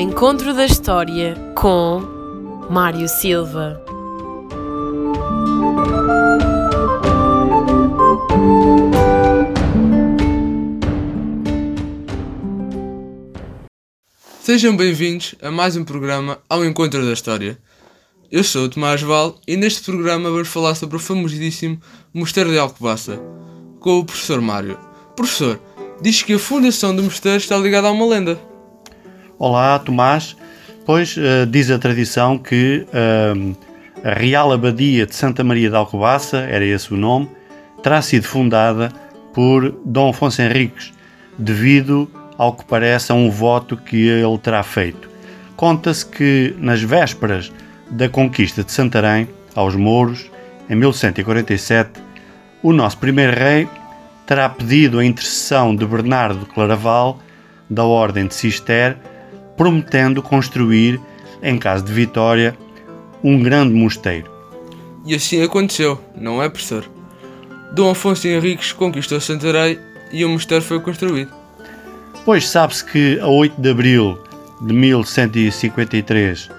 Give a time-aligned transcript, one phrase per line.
[0.00, 2.00] encontro da história com
[2.70, 3.84] Mário Silva.
[14.40, 17.58] Sejam bem-vindos a mais um programa Ao Encontro da História.
[18.32, 21.78] Eu sou o Tomás Val e neste programa vamos falar sobre o famosíssimo
[22.14, 23.20] Mosteiro de Alcobaça,
[23.78, 24.78] com o professor Mário.
[25.14, 25.60] Professor,
[26.00, 28.49] diz que a fundação do mosteiro está ligada a uma lenda.
[29.42, 30.36] Olá, Tomás.
[30.84, 33.56] Pois uh, diz a tradição que uh,
[34.04, 37.26] a Real Abadia de Santa Maria de Alcobaça, era esse o nome,
[37.82, 38.90] terá sido fundada
[39.32, 40.92] por Dom Afonso Henriques,
[41.38, 45.08] devido ao que parece a um voto que ele terá feito.
[45.56, 47.50] Conta-se que nas vésperas
[47.90, 50.30] da conquista de Santarém aos mouros,
[50.68, 51.92] em 1147,
[52.62, 53.66] o nosso primeiro rei
[54.26, 57.18] terá pedido a intercessão de Bernardo de Claraval,
[57.70, 58.98] da Ordem de Cister,
[59.60, 60.98] prometendo construir,
[61.42, 62.56] em caso de vitória,
[63.22, 64.32] um grande mosteiro.
[65.04, 66.86] E assim aconteceu, não é, professor?
[67.74, 69.78] Dom Afonso Henriques conquistou Santarém
[70.10, 71.30] e o mosteiro foi construído.
[72.24, 74.18] Pois sabe-se que a 8 de abril
[74.62, 76.50] de 1153 uh,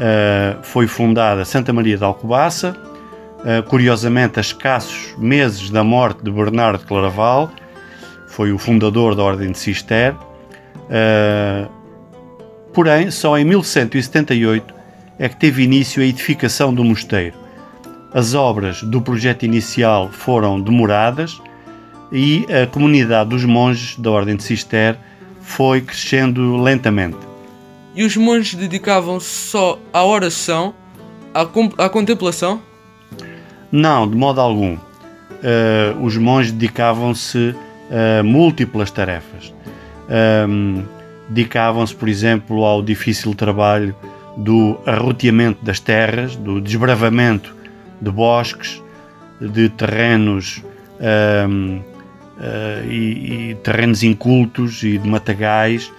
[0.00, 2.74] eh, foi fundada Santa Maria de Alcobaça,
[3.40, 7.50] uh, curiosamente a escassos meses da morte de Bernardo de Claraval,
[8.28, 10.14] foi o fundador da Ordem de Cister.
[10.88, 11.79] Uh,
[12.72, 14.74] porém, só em 1178
[15.18, 17.36] é que teve início a edificação do mosteiro.
[18.12, 21.40] As obras do projeto inicial foram demoradas
[22.10, 24.96] e a comunidade dos monges da Ordem de Cister
[25.40, 27.18] foi crescendo lentamente.
[27.94, 30.74] E os monges dedicavam-se só à oração,
[31.34, 32.60] à, à, contemplação?
[33.70, 34.74] Não, de modo algum.
[34.74, 37.54] Uh, os monges dedicavam-se
[37.90, 39.52] a múltiplas tarefas.
[40.48, 40.82] Um,
[41.30, 43.94] dedicavam-se, por exemplo, ao difícil trabalho
[44.36, 47.54] do arroteamento das terras, do desbravamento
[48.00, 48.82] de bosques,
[49.40, 50.62] de terrenos
[51.48, 55.90] um, uh, e, e, terrenos incultos e de matagais,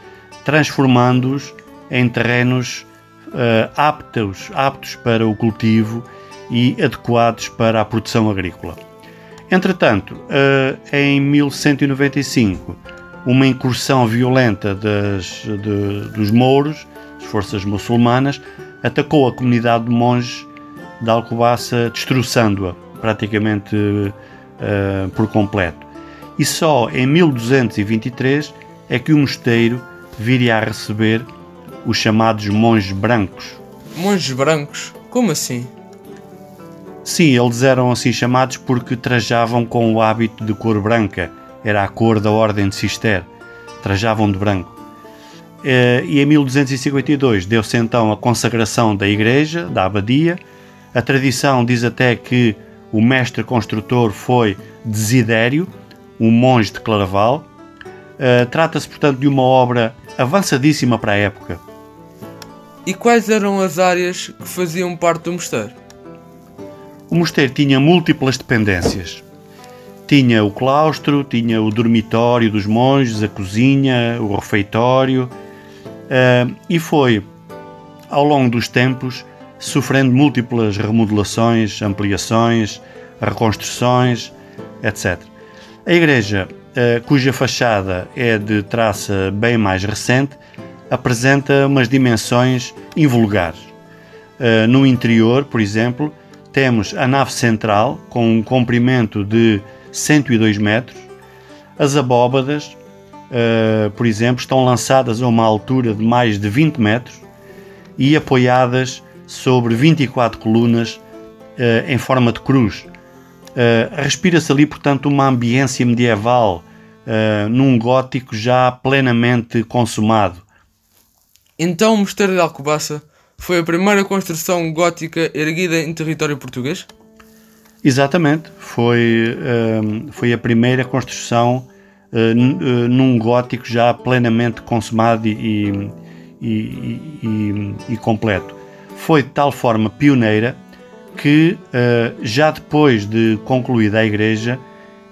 [0.46, 1.54] transformando-os
[1.90, 2.86] em terrenos
[3.28, 6.04] uh, aptos, aptos para o cultivo
[6.50, 8.76] e adequados para a produção agrícola.
[9.50, 12.76] Entretanto, uh, em 1195,
[13.26, 16.88] uma incursão violenta das, de, dos mouros,
[17.18, 18.42] as forças muçulmanas,
[18.84, 20.46] atacou a comunidade de monges
[21.02, 25.92] de Alcobaça, destroçando-a praticamente uh, por completo
[26.42, 28.52] e só em 1223
[28.90, 29.80] é que o mosteiro
[30.18, 31.24] viria a receber
[31.86, 33.60] os chamados monges brancos.
[33.96, 34.92] Monges brancos?
[35.12, 35.68] Como assim?
[37.04, 41.32] Sim, eles eram assim chamados porque trajavam com o hábito de cor branca,
[41.64, 43.24] era a cor da Ordem de Cister,
[43.82, 44.82] trajavam de branco.
[45.64, 50.38] Eh, e em 1252 deu-se então a consagração da igreja, da abadia.
[50.94, 52.56] A tradição diz até que
[52.92, 55.68] o mestre construtor foi Desidério,
[56.20, 57.46] um monge de Claraval.
[58.20, 61.60] Uh, Trata-se, portanto, de uma obra avançadíssima para a época.
[62.86, 65.72] E quais eram as áreas que faziam parte do mosteiro?
[67.10, 69.24] O mosteiro tinha múltiplas dependências.
[70.12, 77.24] Tinha o claustro, tinha o dormitório dos monges, a cozinha, o refeitório, uh, e foi,
[78.10, 79.26] ao longo dos tempos,
[79.58, 82.82] sofrendo múltiplas remodelações, ampliações,
[83.22, 84.34] reconstruções,
[84.84, 85.18] etc.
[85.86, 90.38] A igreja, uh, cuja fachada é de traça bem mais recente,
[90.90, 93.62] apresenta umas dimensões invulgares.
[93.62, 96.14] Uh, no interior, por exemplo,
[96.52, 99.62] temos a nave central com um comprimento de
[99.92, 100.98] 102 metros.
[101.78, 102.76] As abóbadas,
[103.32, 107.20] uh, por exemplo, estão lançadas a uma altura de mais de 20 metros
[107.98, 112.86] e apoiadas sobre 24 colunas uh, em forma de cruz,
[113.52, 116.64] Uh, Respira-se ali, portanto, uma ambiência medieval
[117.50, 120.42] num gótico já plenamente consumado.
[121.58, 123.02] Então o Mosteiro de Alcobaça
[123.38, 126.86] foi a primeira construção gótica erguida em território português?
[127.84, 131.68] Exatamente, foi, uh, foi a primeira construção
[132.90, 135.90] num gótico já plenamente consumado e,
[136.42, 138.54] e, e, e completo.
[138.98, 140.56] Foi de tal forma pioneira
[141.18, 144.60] que, uh, já depois de concluída a igreja,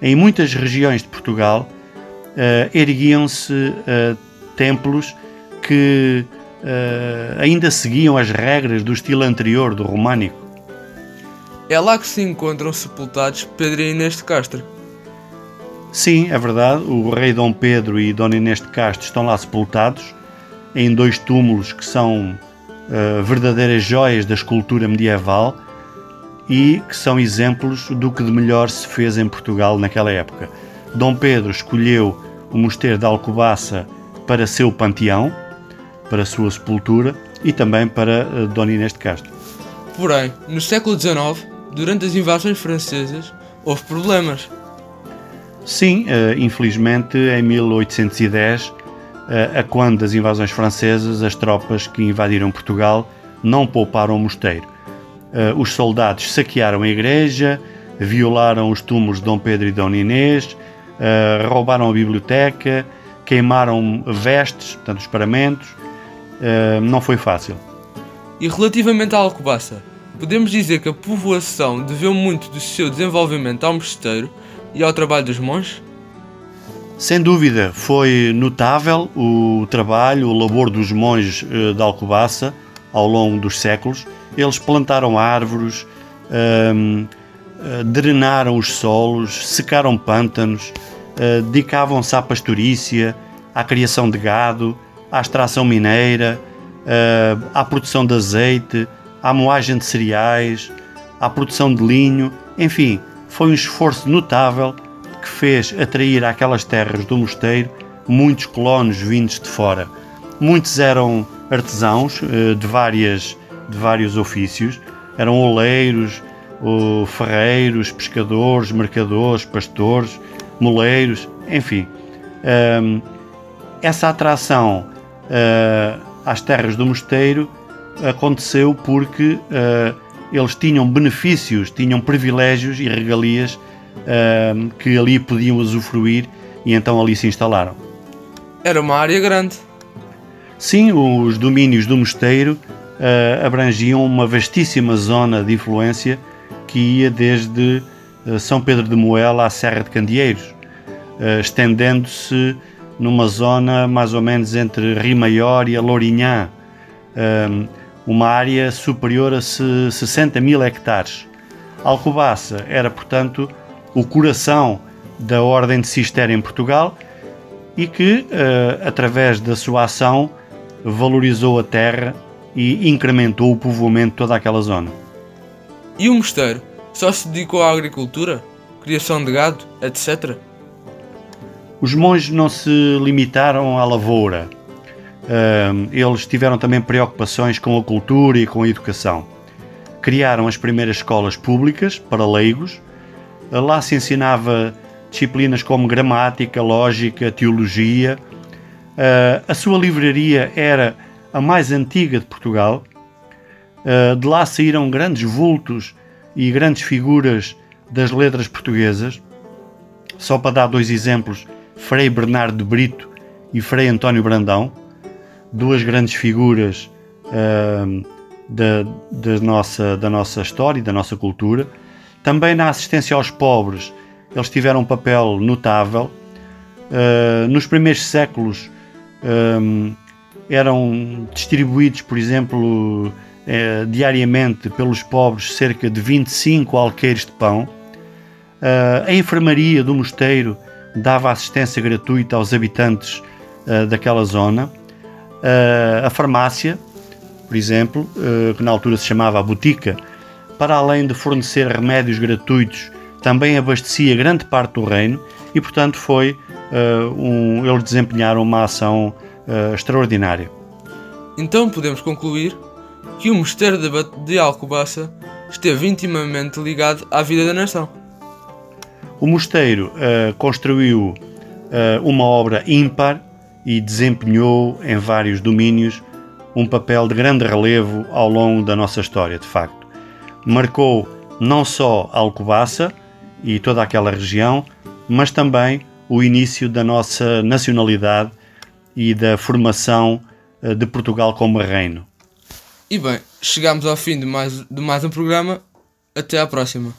[0.00, 4.16] em muitas regiões de Portugal uh, erguiam-se uh,
[4.56, 5.14] templos
[5.62, 6.24] que
[7.38, 10.39] ainda seguiam as regras do estilo anterior do românico.
[11.70, 14.60] É lá que se encontram sepultados Pedro e Inês de Castro.
[15.92, 16.82] Sim, é verdade.
[16.82, 20.12] O rei Dom Pedro e Dona Inês de Castro estão lá sepultados.
[20.74, 22.36] em dois túmulos que são
[22.88, 25.56] uh, verdadeiras joias da escultura medieval
[26.48, 30.48] e que são exemplos do que de melhor se fez em Portugal naquela época.
[30.96, 32.20] Dom Pedro escolheu
[32.50, 33.86] o mosteiro de Alcobaça
[34.26, 35.32] para seu panteão,
[36.08, 37.14] para sua sepultura
[37.44, 39.30] e também para uh, Dona Inês de Castro.
[39.96, 43.32] Porém, no século XIX, durante as invasões francesas,
[43.64, 44.48] houve problemas.
[45.64, 48.74] Sim, uh, infelizmente em 1810, uh,
[49.58, 53.08] a quando das invasões francesas, as tropas que invadiram Portugal
[53.42, 54.66] não pouparam o mosteiro.
[55.32, 57.60] Uh, os soldados saquearam a igreja,
[57.98, 60.56] violaram os túmulos de Dom Pedro e Dona Inês,
[61.48, 62.84] roubaram a biblioteca,
[63.24, 65.68] queimaram vestes, portanto os paramentos.
[66.82, 67.56] não foi fácil.
[68.40, 69.82] E relativamente à Alcobaça,
[70.20, 74.30] podemos dizer que a povoação deveu muito do seu desenvolvimento ao mosteiro
[74.74, 75.82] e ao trabalho dos monges?
[76.98, 82.52] Sem dúvida, foi notável o trabalho, o labor dos monges uh, de Alcobaça
[82.92, 84.06] ao longo dos séculos.
[84.36, 85.86] Eles plantaram árvores,
[86.30, 87.08] um, uh,
[87.62, 90.70] eh, drenaram os solos, secaram pântanos,
[91.16, 93.16] uh, dedicavam-se à pastorícia,
[93.54, 94.76] à criação de gado,
[95.10, 96.38] à extração mineira,
[97.52, 98.88] à produção de azeite,
[99.22, 100.72] à moagem de cereais,
[101.20, 104.74] à produção de linho, enfim, foi um esforço notável
[105.20, 107.70] que fez atrair àquelas terras do mosteiro
[108.08, 109.86] muitos colonos vindos de fora.
[110.40, 113.36] Muitos eram artesãos eh, de, várias,
[113.68, 114.80] de vários ofícios,
[115.16, 116.22] eram oleiros,
[117.06, 120.20] ferreiros, pescadores, mercadores, pastores,
[120.58, 121.86] moleiros, enfim.
[123.80, 124.86] Essa atração
[125.30, 127.50] eh, às terras do mosteiro
[128.08, 129.94] aconteceu porque uh,
[130.32, 136.28] eles tinham benefícios, tinham privilégios e regalias uh, que ali podiam usufruir
[136.64, 137.74] e então ali se instalaram.
[138.62, 139.56] Era uma área grande.
[140.58, 146.18] Sim, os domínios do mosteiro uh, abrangiam uma vastíssima zona de influência
[146.66, 147.82] que ia desde
[148.38, 150.54] São Pedro de Moela à Serra de Candeeiros,
[151.40, 152.54] estendendo-se
[152.96, 156.48] numa zona mais ou menos entre Rio Maior e a Lourinhã
[158.10, 161.28] uma área superior a 60 mil hectares.
[161.84, 163.48] Alcobaça era, portanto,
[163.94, 164.80] o coração
[165.16, 166.98] da Ordem de Cister em Portugal
[167.76, 170.28] e que, uh, através da sua ação,
[170.84, 172.12] valorizou a terra
[172.56, 174.90] e incrementou o povoamento de toda aquela zona.
[175.96, 176.60] E o mosteiro
[176.92, 178.42] só se dedicou à agricultura,
[178.82, 180.36] criação de gado, etc.
[181.80, 184.50] Os monges não se limitaram à lavoura
[185.92, 189.26] eles tiveram também preocupações com a cultura e com a educação.
[190.02, 192.80] Criaram as primeiras escolas públicas para leigos.
[193.50, 194.74] Lá se ensinava
[195.10, 198.18] disciplinas como gramática, lógica, teologia.
[198.96, 200.96] Ah, a sua livraria era
[201.32, 202.82] a mais antiga de Portugal.
[203.84, 205.94] Ah, de lá saíram grandes vultos
[206.34, 207.56] e grandes figuras
[207.90, 209.20] das letras portuguesas.
[210.18, 211.46] Só para dar dois exemplos,
[211.76, 213.08] Frei Bernardo de Brito
[213.54, 214.72] e Frei António Brandão
[215.52, 216.90] duas grandes figuras
[217.26, 218.04] uh,
[218.48, 221.66] da, da, nossa, da nossa história e da nossa cultura.
[222.22, 223.92] Também na assistência aos pobres,
[224.34, 226.10] eles tiveram um papel notável.
[226.90, 228.70] Uh, nos primeiros séculos
[229.22, 229.94] um,
[230.48, 237.62] eram distribuídos, por exemplo, uh, diariamente pelos pobres cerca de 25 alqueires de pão.
[238.60, 240.56] Uh, a enfermaria do mosteiro
[240.96, 243.22] dava assistência gratuita aos habitantes
[243.88, 244.72] daquela zona.
[245.40, 246.78] Uh, a farmácia,
[247.48, 249.96] por exemplo, uh, que na altura se chamava a botica,
[250.58, 252.92] para além de fornecer remédios gratuitos,
[253.22, 255.18] também abastecia grande parte do reino
[255.54, 256.36] e, portanto, foi
[256.70, 259.14] uh, um, eles desempenharam uma ação
[259.74, 260.48] extraordinária.
[261.36, 262.56] Então podemos concluir
[263.18, 263.76] que o mosteiro
[264.24, 265.12] de Alcobaça
[265.50, 267.88] esteve intimamente ligado à vida da nação.
[269.18, 269.92] O mosteiro
[270.38, 271.14] construiu
[272.04, 273.20] uma obra ímpar
[273.70, 276.02] e desempenhou em vários domínios
[276.56, 279.86] um papel de grande relevo ao longo da nossa história, de facto.
[280.44, 281.08] Marcou
[281.40, 282.92] não só Alcobaça
[283.44, 284.66] e toda aquela região,
[285.08, 288.32] mas também o início da nossa nacionalidade
[288.96, 290.20] e da formação
[290.60, 292.04] eh, de Portugal como reino.
[292.90, 295.62] E bem, chegamos ao fim de mais, de mais um programa.
[296.12, 296.92] Até à próxima.